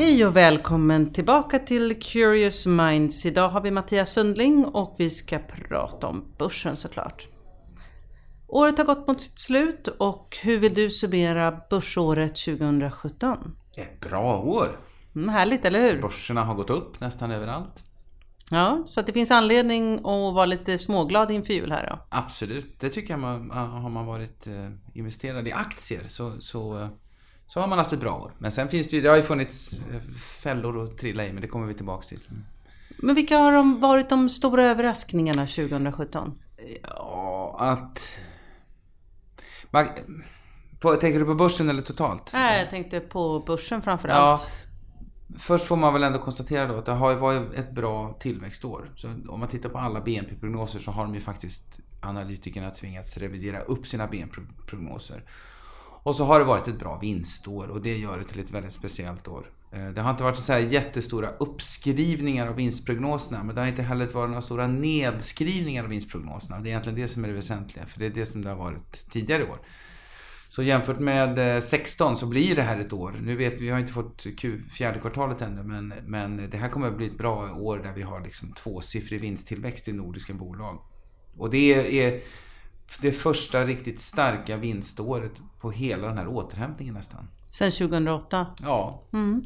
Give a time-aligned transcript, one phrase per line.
[0.00, 3.26] Hej och välkommen tillbaka till Curious Minds.
[3.26, 7.28] Idag har vi Mattias Sundling och vi ska prata om börsen såklart.
[8.48, 13.56] Året har gått mot sitt slut och hur vill du summera börsåret 2017?
[13.76, 14.80] Ett bra år!
[15.14, 16.02] Mm, härligt, eller hur?
[16.02, 17.84] Börserna har gått upp nästan överallt.
[18.50, 21.98] Ja, så att det finns anledning att vara lite småglad inför jul här då?
[22.08, 26.88] Absolut, det tycker jag man, har man varit eh, investerad i aktier så, så,
[27.50, 28.32] så har man haft ett bra år.
[28.38, 30.00] Men sen finns det ju, det har ju funnits eh,
[30.42, 32.20] fällor att trilla i men det kommer vi tillbaks till.
[32.98, 36.38] Men vilka har de varit de stora överraskningarna 2017?
[36.82, 38.18] Ja, att...
[39.70, 39.88] Man,
[40.80, 42.30] på, tänker du på börsen eller totalt?
[42.32, 44.48] Nej, jag tänkte på börsen framförallt.
[44.48, 44.50] Ja,
[45.38, 48.92] Först får man väl ändå konstatera då att det har varit ett bra tillväxtår.
[48.96, 53.60] Så om man tittar på alla BNP-prognoser så har de ju faktiskt analytikerna tvingats revidera
[53.60, 55.24] upp sina BNP-prognoser.
[56.02, 58.72] Och så har det varit ett bra vinstår och det gör det till ett väldigt
[58.72, 59.50] speciellt år.
[59.72, 63.82] Eh, det har inte varit så här jättestora uppskrivningar av vinstprognoserna men det har inte
[63.82, 66.60] heller varit några stora nedskrivningar av vinstprognoserna.
[66.60, 68.56] Det är egentligen det som är det väsentliga för det är det som det har
[68.56, 69.58] varit tidigare år.
[70.48, 73.20] Så jämfört med eh, 16 så blir det här ett år.
[73.22, 76.68] Nu vet vi, vi har inte fått Q, fjärde kvartalet ännu men, men det här
[76.68, 80.78] kommer att bli ett bra år där vi har liksom tvåsiffrig vinsttillväxt i nordiska bolag.
[81.36, 82.20] Och det är
[83.00, 87.28] det första riktigt starka vinståret på hela den här återhämtningen nästan.
[87.48, 88.46] Sen 2008?
[88.62, 89.02] Ja.
[89.12, 89.44] Mm.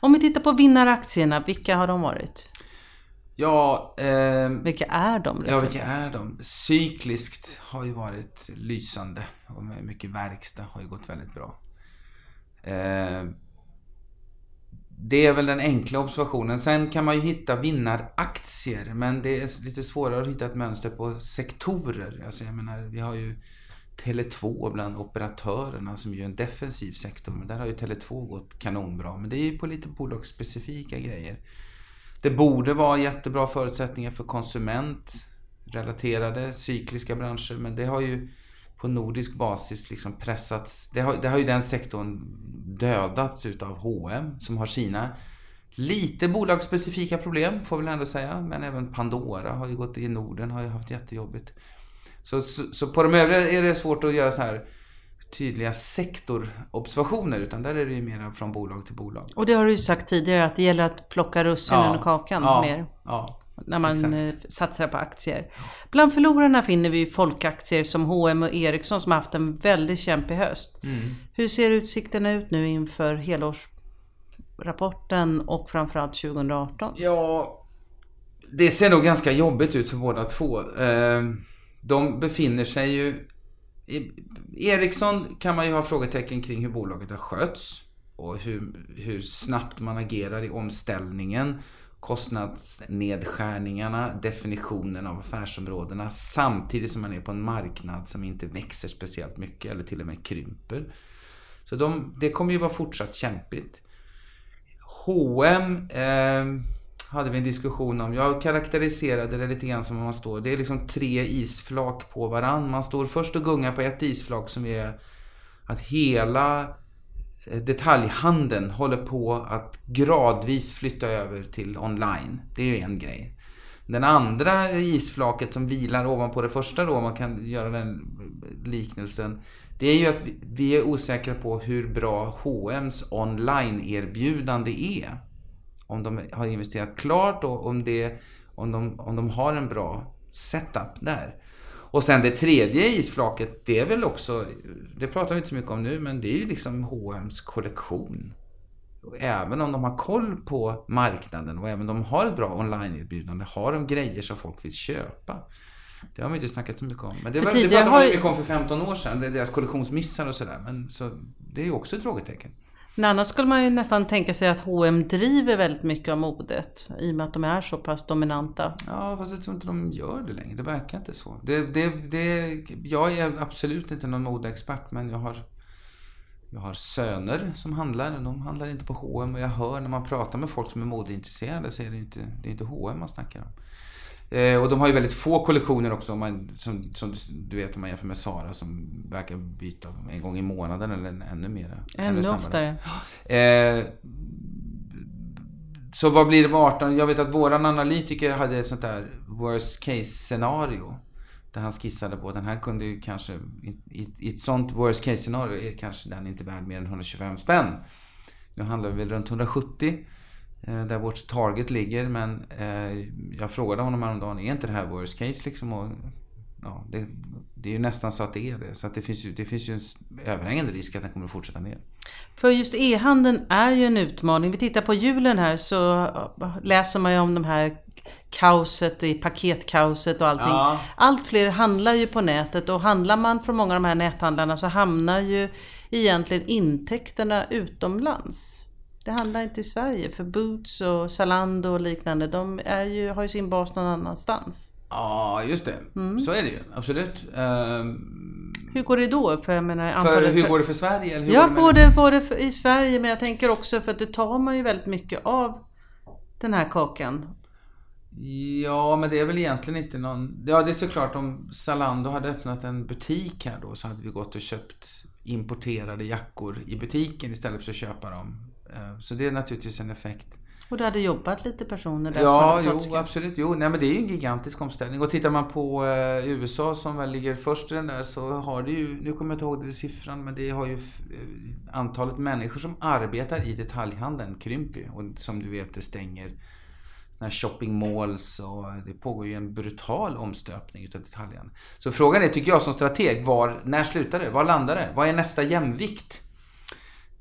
[0.00, 2.50] Om vi tittar på vinnaraktierna, vilka har de varit?
[3.36, 3.94] Ja...
[3.98, 5.44] Eh, vilka är de?
[5.48, 6.38] Ja, vilka är de?
[6.42, 9.22] Cykliskt har ju varit lysande.
[9.46, 11.58] Och mycket verkstad har ju gått väldigt bra.
[12.62, 13.24] Eh,
[14.98, 16.58] det är väl den enkla observationen.
[16.58, 18.94] Sen kan man ju hitta vinnaraktier.
[18.94, 22.22] Men det är lite svårare att hitta ett mönster på sektorer.
[22.26, 23.36] Alltså jag menar, vi har ju
[23.96, 27.32] Tele2 bland operatörerna som ju är en defensiv sektor.
[27.32, 29.16] Men där har ju Tele2 gått kanonbra.
[29.16, 31.40] Men det är ju på lite bolagsspecifika grejer.
[32.22, 38.28] Det borde vara jättebra förutsättningar för konsumentrelaterade cykliska branscher men det har ju
[38.76, 40.90] på nordisk basis liksom pressats.
[40.90, 42.20] Det har, det har ju den sektorn
[42.78, 45.08] dödats utav H&M som har sina
[45.70, 48.40] lite bolagsspecifika problem får väl ändå säga.
[48.40, 51.52] Men även Pandora har ju gått i Norden har ju haft jättejobbigt.
[52.22, 54.64] Så, så, så på de övriga är det svårt att göra så här
[55.38, 59.24] tydliga sektorobservationer utan där är det ju mer från bolag till bolag.
[59.36, 62.02] Och det har du ju sagt tidigare att det gäller att plocka russinen ja, ur
[62.02, 62.86] kakan ja, mer.
[63.04, 64.14] Ja, när man exakt.
[64.14, 65.46] Eh, satsar på aktier.
[65.90, 70.34] Bland förlorarna finner vi folkaktier som H&M och Ericsson som har haft en väldigt kämpig
[70.34, 70.80] höst.
[70.82, 71.14] Mm.
[71.32, 76.94] Hur ser utsikterna ut nu inför helårsrapporten och framförallt 2018?
[76.96, 77.62] Ja,
[78.52, 80.60] det ser nog ganska jobbigt ut för båda två.
[80.60, 81.22] Eh,
[81.80, 83.26] de befinner sig ju
[84.56, 87.82] Ericsson kan man ju ha frågetecken kring hur bolaget har skötts
[88.16, 91.58] och hur, hur snabbt man agerar i omställningen.
[92.06, 99.36] Kostnadsnedskärningarna, definitionen av affärsområdena samtidigt som man är på en marknad som inte växer speciellt
[99.36, 100.94] mycket eller till och med krymper.
[101.64, 103.80] Så de, det kommer ju vara fortsatt kämpigt.
[105.04, 106.44] H&M eh,
[107.08, 108.14] hade vi en diskussion om.
[108.14, 112.28] Jag karaktäriserade det lite grann som om man står, det är liksom tre isflak på
[112.28, 112.70] varann.
[112.70, 114.98] Man står först och gungar på ett isflak som är
[115.64, 116.74] att hela
[117.46, 122.40] Eh, detaljhandeln håller på att gradvis flytta över till online.
[122.56, 123.32] Det är ju en grej.
[123.86, 128.18] Den andra isflaket som vilar ovanpå det första då, om man kan göra den
[128.64, 129.40] liknelsen.
[129.78, 135.18] Det är ju att vi är osäkra på hur bra H&M's online-erbjudande är
[135.86, 138.20] om de har investerat klart och om, det,
[138.54, 141.34] om, de, om de har en bra setup där.
[141.96, 144.46] Och sen det tredje isflaket, det är väl också,
[144.96, 148.32] det pratar vi inte så mycket om nu, men det är ju liksom H&M's kollektion.
[149.18, 153.44] Även om de har koll på marknaden och även om de har ett bra online-erbjudande,
[153.48, 155.36] har de grejer som folk vill köpa.
[156.16, 157.16] Det har vi inte snackat så mycket om.
[157.22, 160.34] Men det, var, det pratade man mycket om för 15 år sedan, deras kollektionsmissar och
[160.34, 160.58] sådär.
[160.64, 162.50] Men så, det är ju också ett frågetecken.
[162.98, 166.88] Men annars skulle man ju nästan tänka sig att H&M driver väldigt mycket av modet
[166.98, 168.74] i och med att de är så pass dominanta.
[168.86, 170.56] Ja, fast jag tror inte de gör det längre.
[170.56, 171.40] Det verkar inte så.
[171.42, 175.44] Det, det, det, jag är absolut inte någon modeexpert men jag har,
[176.50, 178.18] jag har söner som handlar.
[178.20, 180.86] De handlar inte på H&M och jag hör när man pratar med folk som är
[180.86, 183.48] modeintresserade så är det inte, det är inte H&M man snackar om.
[184.30, 187.74] Eh, och de har ju väldigt få kollektioner också om man, som, som du vet
[187.74, 191.84] om man jämför med Sara som verkar byta en gång i månaden eller ännu mer.
[191.98, 192.76] Ännu, ännu oftare.
[193.24, 193.84] Eh,
[195.94, 196.96] så vad blir det med 18?
[196.96, 200.96] Jag vet att våran analytiker hade ett sånt där worst case scenario.
[201.52, 203.32] Där han skissade på den här kunde ju kanske
[203.62, 206.86] i, i, i ett sånt worst case scenario är kanske den inte värd mer än
[206.86, 207.66] 125 spänn.
[208.54, 209.94] Nu handlar vi väl runt 170 eh,
[210.66, 213.06] där vårt target ligger men eh,
[213.38, 215.72] jag frågade honom häromdagen, är inte det här worst case liksom?
[215.72, 215.88] Och,
[216.62, 217.06] ja, det,
[217.54, 218.74] det är ju nästan så att det är det.
[218.74, 219.80] Så att det, finns ju, det finns ju en
[220.24, 221.78] överhängande risk att den kommer att fortsätta ner.
[222.36, 224.50] För just e-handeln är ju en utmaning.
[224.50, 226.10] Vi tittar på julen här så
[226.62, 227.76] läser man ju om de här
[228.30, 230.48] kaoset i paketkaoset och allting.
[230.48, 230.80] Ja.
[230.96, 234.56] Allt fler handlar ju på nätet och handlar man från många av de här näthandlarna
[234.56, 235.48] så hamnar ju
[235.90, 238.65] egentligen intäkterna utomlands.
[239.06, 243.22] Det handlar inte i Sverige för Boots och Zalando och liknande de är ju, har
[243.22, 244.72] ju sin bas någon annanstans.
[244.90, 245.74] Ja, just det.
[245.96, 246.20] Mm.
[246.20, 246.58] Så är det ju.
[246.74, 247.24] Absolut.
[247.34, 249.42] Um, hur går det då?
[249.42, 251.16] För, jag menar, för, hur går det för Sverige?
[251.16, 254.12] Eller hur ja, både, både för, i Sverige men jag tänker också för att det
[254.12, 255.64] tar man ju väldigt mycket av
[256.40, 257.28] den här kakan.
[258.62, 260.44] Ja, men det är väl egentligen inte någon...
[260.46, 264.08] Ja, det är såklart om Zalando hade öppnat en butik här då så hade vi
[264.08, 264.86] gått och köpt
[265.24, 268.46] importerade jackor i butiken istället för att köpa dem.
[268.74, 270.38] Eh, så det är naturligtvis en effekt.
[270.68, 273.38] Och det hade jobbat lite personer där Ja, som jo, absolut.
[273.38, 275.02] Jo, nej, men det är ju en gigantisk omställning.
[275.02, 278.62] Och tittar man på eh, USA som väl ligger först i den där så har
[278.62, 280.78] det ju, nu kommer jag inte ihåg det siffran, men det har ju eh,
[281.72, 286.32] antalet människor som arbetar i detaljhandeln krymper Och som du vet, det stänger
[287.18, 291.50] såna shopping malls och det pågår ju en brutal omstöpning utav detaljhandeln.
[291.78, 294.30] Så frågan är, tycker jag som strateg, var, när slutar det?
[294.30, 294.92] Var landar det?
[294.94, 296.25] Vad är nästa jämvikt?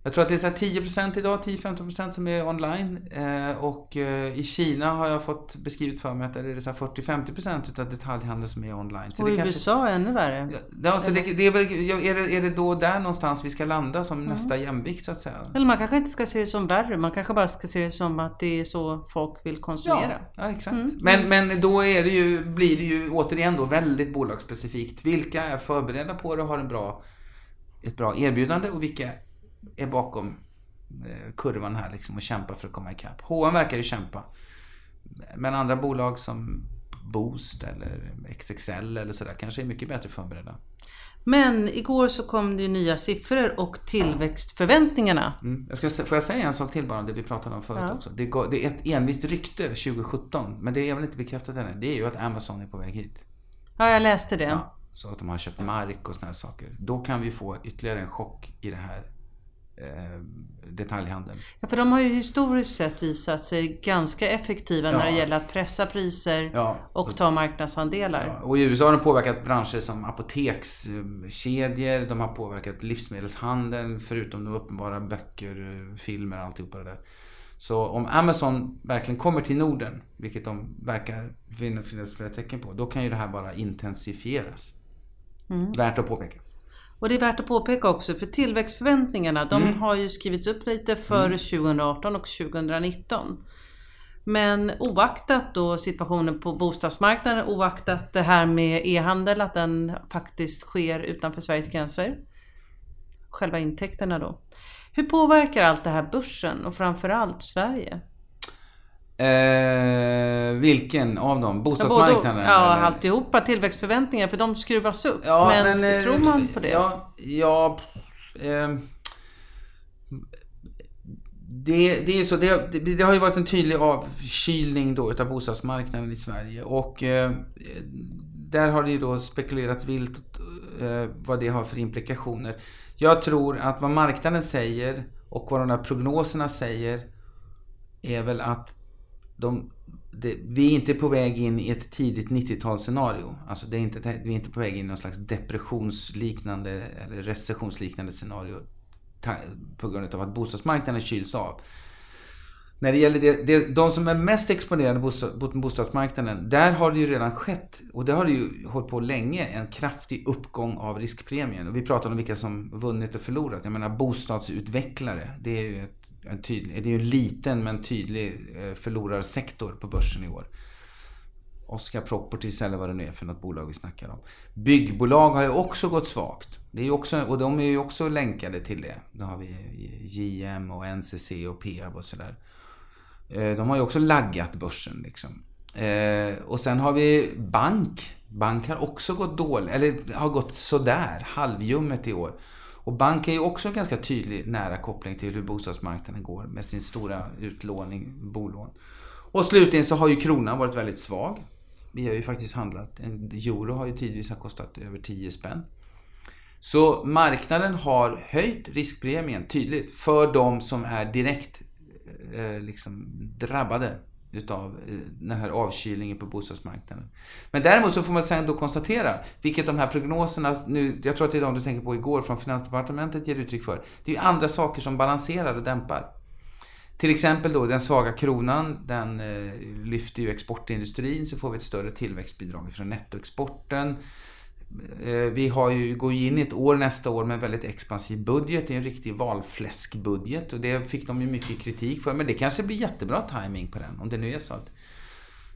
[0.06, 3.08] Jag tror att det är så 10% idag, 10-15% som är online.
[3.12, 7.70] Eh, och eh, i Kina har jag fått beskrivet för mig att det är 40-50%
[7.70, 9.12] utav detaljhandeln som är online.
[9.12, 10.50] Så och i USA ännu värre.
[10.84, 13.66] Ja, så det, det, är, väl, är, det, är det då där någonstans vi ska
[13.66, 14.30] landa som mm.
[14.30, 15.36] nästa jämvikt så att säga?
[15.54, 17.92] Eller man kanske inte ska se det som värre, man kanske bara ska se det
[17.92, 20.20] som att det är så folk vill konsumera.
[20.36, 20.76] Ja, ja exakt.
[20.76, 20.92] Mm.
[21.02, 25.06] Men, men då är det ju, blir det ju återigen då väldigt bolagsspecifikt.
[25.06, 27.04] Vilka är förberedda på det och har en bra,
[27.84, 29.10] ett bra erbjudande och vilka
[29.76, 30.38] är bakom
[31.06, 33.22] eh, kurvan här liksom och kämpar för att komma ikapp.
[33.22, 34.24] H&M verkar ju kämpa.
[35.36, 36.64] Men andra bolag som
[37.04, 40.56] Boost eller XXL eller sådär kanske är mycket bättre förberedda.
[41.28, 45.34] Men igår så kom det ju nya siffror och tillväxtförväntningarna.
[45.42, 45.66] Mm.
[45.70, 47.82] Jag ska, får jag säga en sak till bara om det vi pratade om förut
[47.82, 47.94] ja.
[47.94, 48.10] också?
[48.10, 51.74] Det, går, det, är ett envist rykte 2017, men det är väl inte bekräftat ännu.
[51.80, 53.26] Det är ju att Amazon är på väg hit.
[53.78, 54.44] Ja, jag läste det.
[54.44, 56.76] Ja, så att de har köpt mark och sådana här saker.
[56.80, 59.15] Då kan vi få ytterligare en chock i det här
[60.64, 61.40] detaljhandeln.
[61.60, 64.98] Ja, för de har ju historiskt sett visat sig ganska effektiva ja.
[64.98, 66.78] när det gäller att pressa priser ja.
[66.94, 68.28] och ta marknadsandelar.
[68.28, 68.48] Ja.
[68.48, 74.56] Och i USA har de påverkat branscher som apotekskedjor, de har påverkat livsmedelshandeln förutom de
[74.56, 77.00] uppenbara böcker, filmer och alltihopa det där.
[77.58, 81.34] Så om Amazon verkligen kommer till Norden, vilket de verkar
[81.84, 84.74] finnas flera tecken på, då kan ju det här bara intensifieras.
[85.50, 85.72] Mm.
[85.72, 86.40] Värt att påpeka.
[87.06, 89.82] Och det är värt att påpeka också för tillväxtförväntningarna de mm.
[89.82, 91.38] har ju skrivits upp lite för mm.
[91.38, 93.44] 2018 och 2019.
[94.24, 101.00] Men oaktat då situationen på bostadsmarknaden, oaktat det här med e-handel, att den faktiskt sker
[101.00, 102.18] utanför Sveriges gränser.
[103.30, 104.42] Själva intäkterna då.
[104.92, 108.00] Hur påverkar allt det här börsen och framförallt Sverige?
[109.18, 110.15] Eh,
[110.66, 111.64] vilken av dem?
[111.64, 112.44] Bostadsmarknaden?
[112.44, 112.84] Ja, eller?
[112.84, 113.42] alltihopa.
[113.42, 115.22] Tillväxtförväntningar, för de skruvas upp.
[115.26, 116.70] Ja, men, men tror man på det?
[116.70, 117.80] Ja, ja
[118.42, 118.76] eh,
[121.48, 125.30] det, det är så, det, det, det, har ju varit en tydlig avkylning då utav
[125.30, 127.32] bostadsmarknaden i Sverige och eh,
[128.50, 130.40] där har det ju då spekulerats vilt
[130.82, 132.56] eh, vad det har för implikationer.
[132.96, 137.02] Jag tror att vad marknaden säger och vad de där prognoserna säger
[138.02, 138.76] är väl att
[139.36, 139.72] de,
[140.12, 143.36] det, vi är inte på väg in i ett tidigt 90-talsscenario.
[143.48, 147.24] Alltså det är inte, vi är inte på väg in i någon slags depressionsliknande eller
[147.24, 148.56] recessionsliknande scenario
[149.78, 151.62] på grund av att bostadsmarknaden kyls av.
[152.80, 157.00] När det gäller det, det, de som är mest exponerade mot bostadsmarknaden, där har det
[157.00, 161.00] ju redan skett, och det har det ju hållit på länge, en kraftig uppgång av
[161.00, 161.68] riskpremien.
[161.68, 163.60] Och vi pratar om vilka som vunnit och förlorat.
[163.64, 167.82] Jag menar bostadsutvecklare, det är ju ett en tydlig, det är ju en liten men
[167.82, 170.48] tydlig eh, förlorarsektor på börsen i år.
[171.68, 174.20] Oscar Properties eller vad det nu är för något bolag vi snackar om.
[174.54, 176.60] Byggbolag har ju också gått svagt.
[176.72, 178.96] Det är också, och de är ju också länkade till det.
[179.12, 179.56] Då har vi
[180.02, 182.36] JM och NCC och Peab och sådär.
[183.30, 185.44] Eh, de har ju också laggat börsen liksom.
[185.74, 188.16] Eh, och sen har vi bank.
[188.28, 192.40] Bank har också gått dåligt, eller har gått sådär, halvjummet i år.
[192.86, 196.66] Och bank är ju också en ganska tydlig nära koppling till hur bostadsmarknaden går med
[196.66, 198.70] sin stora utlåning, bolån.
[199.32, 201.44] Och slutligen så har ju kronan varit väldigt svag.
[201.92, 205.66] Vi har ju faktiskt handlat, en euro har ju tidvis kostat över 10 spänn.
[206.60, 211.62] Så marknaden har höjt riskpremien tydligt för de som är direkt
[212.34, 213.06] eh, liksom
[213.38, 214.00] drabbade
[214.32, 217.10] utav eh, den här avkylningen på bostadsmarknaden.
[217.52, 221.26] Men däremot så får man sen då konstatera, vilket de här prognoserna, nu, jag tror
[221.26, 223.84] att det är de du tänker på igår från Finansdepartementet ger uttryck för.
[224.04, 226.12] Det är ju andra saker som balanserar och dämpar.
[226.98, 229.54] Till exempel då den svaga kronan, den eh,
[229.84, 233.96] lyfter ju exportindustrin så får vi ett större tillväxtbidrag från nettoexporten.
[235.06, 237.64] Eh, vi har ju, går ju in i ett år nästa år med en väldigt
[237.64, 238.68] expansiv budget.
[238.68, 242.14] Det är en riktig valfläskbudget och det fick de ju mycket kritik för.
[242.14, 244.72] Men det kanske blir jättebra timing på den om det nu är så att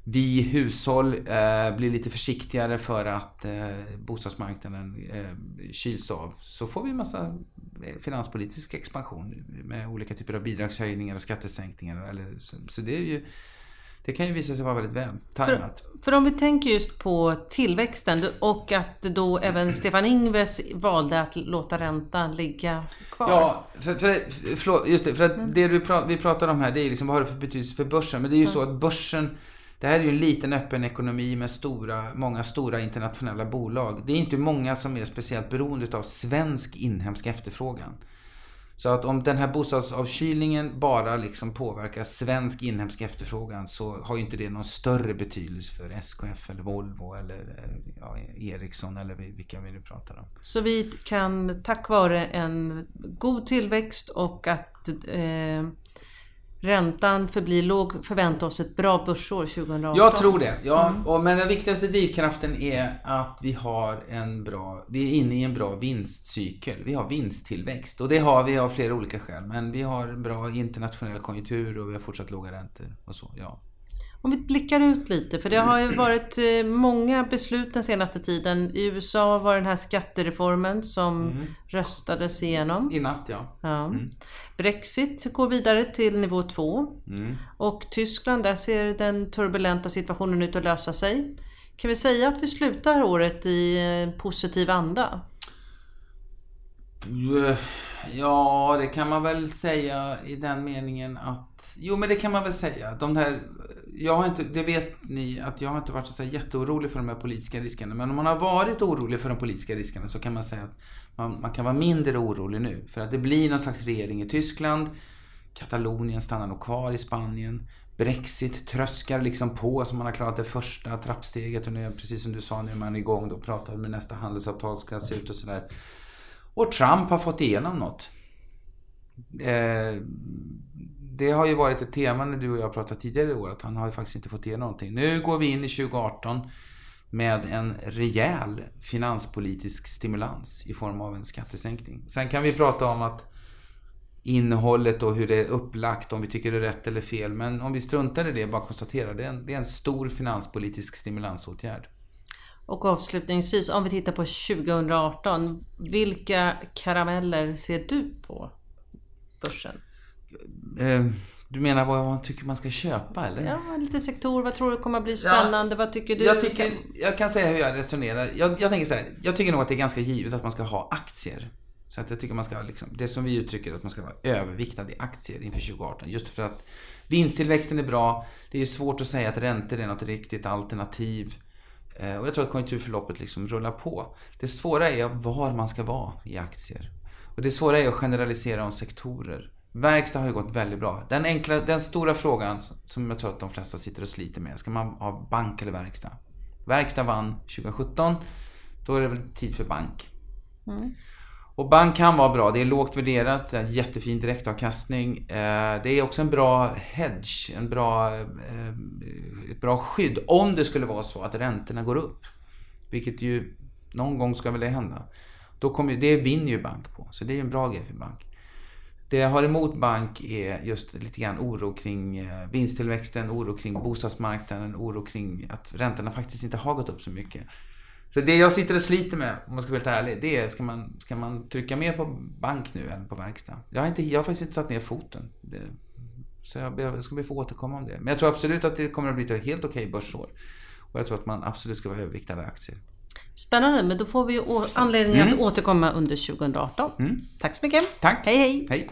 [0.04, 6.34] vi hushåll eh, blir lite försiktigare för att eh, bostadsmarknaden eh, kyls av.
[6.40, 7.38] Så får vi en massa
[7.84, 12.10] eh, finanspolitisk expansion med olika typer av bidragshöjningar och skattesänkningar.
[12.10, 13.26] Eller, så, så det är ju
[14.10, 15.84] det kan ju visa sig vara väldigt väl tajmat.
[15.92, 21.22] För, för, om vi tänker just på tillväxten och att då även Stefan Ingves valde
[21.22, 23.30] att låta räntan ligga kvar.
[23.30, 25.16] Ja, för, för, för just det.
[25.16, 25.52] För att mm.
[25.54, 27.86] det vi, vi pratar om här det är liksom vad har det för betydelse för
[27.86, 28.22] börsen?
[28.22, 28.54] Men det är ju mm.
[28.54, 29.38] så att börsen
[29.80, 34.02] det här är ju en liten öppen ekonomi med stora, många stora internationella bolag.
[34.06, 37.94] Det är inte många som är speciellt beroende av svensk inhemsk efterfrågan.
[38.80, 44.22] Så att om den här bostadsavkylningen bara liksom påverkar svensk inhemsk efterfrågan så har ju
[44.22, 47.66] inte det någon större betydelse för SKF eller Volvo eller
[48.00, 50.26] ja, Ericsson eller vilka vi nu pratar om.
[50.42, 55.68] Så vi kan tack vare en god tillväxt och att eh,
[56.62, 59.98] räntan förblir låg, förvänta oss ett bra börsår 2018?
[59.98, 60.60] Jag tror det.
[60.64, 61.08] Ja, mm.
[61.08, 65.44] och, men den viktigaste drivkraften är att vi har en bra, vi är inne i
[65.44, 66.84] en bra vinstcykel.
[66.84, 69.44] Vi har vinsttillväxt och det har vi av flera olika skäl.
[69.44, 73.60] Men vi har bra internationell konjunktur och vi har fortsatt låga räntor och så, ja.
[74.22, 78.20] Om vi blickar ut lite, för det har ju varit eh, många beslut den senaste
[78.20, 78.72] tiden.
[78.76, 81.46] I USA var den här skattereformen som mm.
[81.68, 82.92] röstades igenom.
[82.92, 83.58] I natt ja.
[83.62, 83.86] ja.
[83.86, 84.10] Mm.
[84.58, 87.02] Brexit går vidare till nivå 2.
[87.08, 87.38] Mm.
[87.58, 91.36] Och Tyskland, där ser den turbulenta situationen ut att lösa sig.
[91.76, 95.22] Kan vi säga att vi slutar året i eh, positiv anda?
[98.14, 101.76] Ja, det kan man väl säga i den meningen att...
[101.78, 102.92] Jo, men det kan man väl säga.
[102.92, 103.42] De här
[104.02, 107.10] jag har inte, det vet ni att jag har inte varit så jätteorolig för de
[107.10, 107.96] här politiska riskerna.
[107.96, 110.78] Men om man har varit orolig för de politiska riskerna så kan man säga att
[111.16, 112.86] man, man kan vara mindre orolig nu.
[112.92, 114.90] För att det blir någon slags regering i Tyskland.
[115.54, 117.68] Katalonien stannar nog kvar i Spanien.
[117.98, 122.32] Brexit tröskar liksom på så man har klarat det första trappsteget och nu, precis som
[122.32, 125.30] du sa, nu är man igång då och pratar med nästa handelsavtal ska se ut
[125.30, 125.64] och sådär.
[126.54, 128.10] Och Trump har fått igenom något.
[129.40, 130.02] Eh,
[131.20, 133.62] det har ju varit ett tema när du och jag pratat tidigare i år att
[133.62, 134.94] han har ju faktiskt inte fått igenom någonting.
[134.94, 136.42] Nu går vi in i 2018
[137.10, 142.04] med en rejäl finanspolitisk stimulans i form av en skattesänkning.
[142.08, 143.34] Sen kan vi prata om att
[144.24, 147.34] innehållet och hur det är upplagt, om vi tycker det är rätt eller fel.
[147.34, 150.10] Men om vi struntar i det, bara konstatera, det är en, det är en stor
[150.10, 151.88] finanspolitisk stimulansåtgärd.
[152.66, 158.52] Och avslutningsvis, om vi tittar på 2018, vilka karameller ser du på
[159.42, 159.82] börsen?
[160.80, 161.06] Eh,
[161.52, 163.46] du menar vad man tycker man ska köpa eller?
[163.46, 164.44] Ja, lite sektor.
[164.44, 165.76] Vad tror du kommer att bli spännande?
[165.76, 166.26] Ja, vad tycker du?
[166.26, 168.30] Jag, tycker, jag kan säga hur jag resonerar.
[168.36, 169.06] Jag, jag tänker så här.
[169.22, 171.50] Jag tycker nog att det är ganska givet att man ska ha aktier.
[171.90, 174.14] Så att jag tycker man ska liksom, det som vi uttrycker att man ska vara
[174.24, 176.10] överviktad i aktier inför 2018.
[176.10, 176.64] Just för att
[177.08, 178.26] vinsttillväxten är bra.
[178.52, 181.34] Det är svårt att säga att räntor är något riktigt alternativ.
[181.96, 184.16] Eh, och jag tror att konjunkturförloppet liksom rullar på.
[184.40, 186.92] Det svåra är var man ska vara i aktier.
[187.40, 189.52] Och det svåra är att generalisera om sektorer.
[189.72, 191.06] Verkstad har ju gått väldigt bra.
[191.10, 194.60] Den, enkla, den stora frågan som jag tror att de flesta sitter och sliter med.
[194.60, 196.12] Ska man ha bank eller verkstad?
[196.66, 198.16] Verkstad vann 2017.
[198.86, 200.10] Då är det väl tid för bank.
[200.68, 200.92] Mm.
[201.56, 202.52] Och bank kan vara bra.
[202.52, 203.52] Det är lågt värderat.
[203.52, 205.18] Det är en jättefin direktavkastning.
[205.18, 207.52] Eh, det är också en bra hedge.
[207.58, 208.70] En bra, eh,
[209.52, 210.20] ett bra skydd.
[210.28, 212.22] Om det skulle vara så att räntorna går upp.
[212.90, 213.58] Vilket ju
[213.92, 215.04] någon gång ska väl det hända.
[215.60, 217.08] Då kommer, det vinner ju bank på.
[217.12, 218.26] Så det är en bra grej för bank.
[219.10, 223.74] Det jag har emot bank är just lite grann oro kring eh, vinsttillväxten, oro kring
[223.74, 227.44] bostadsmarknaden, oro kring att räntorna faktiskt inte har gått upp så mycket.
[228.10, 230.50] Så det jag sitter och sliter med, om man ska vara helt ärlig, det är
[230.50, 233.60] ska man, ska man trycka mer på bank nu än på verkstad?
[233.70, 235.30] Jag har, inte, jag har faktiskt inte satt ner foten.
[235.42, 235.62] Det,
[236.44, 237.98] så jag, jag ska be få återkomma om det.
[237.98, 240.30] Men jag tror absolut att det kommer att bli ett helt okej börsår.
[240.92, 242.78] Och jag tror att man absolut ska vara överviktade aktier.
[243.48, 244.42] Spännande, men då får vi
[244.74, 245.34] anledning mm.
[245.34, 246.92] att återkomma under 2018.
[247.00, 247.20] Mm.
[247.40, 248.02] Tack så mycket.
[248.02, 248.22] Tack.
[248.26, 248.68] Hej hej.
[248.70, 248.90] hej.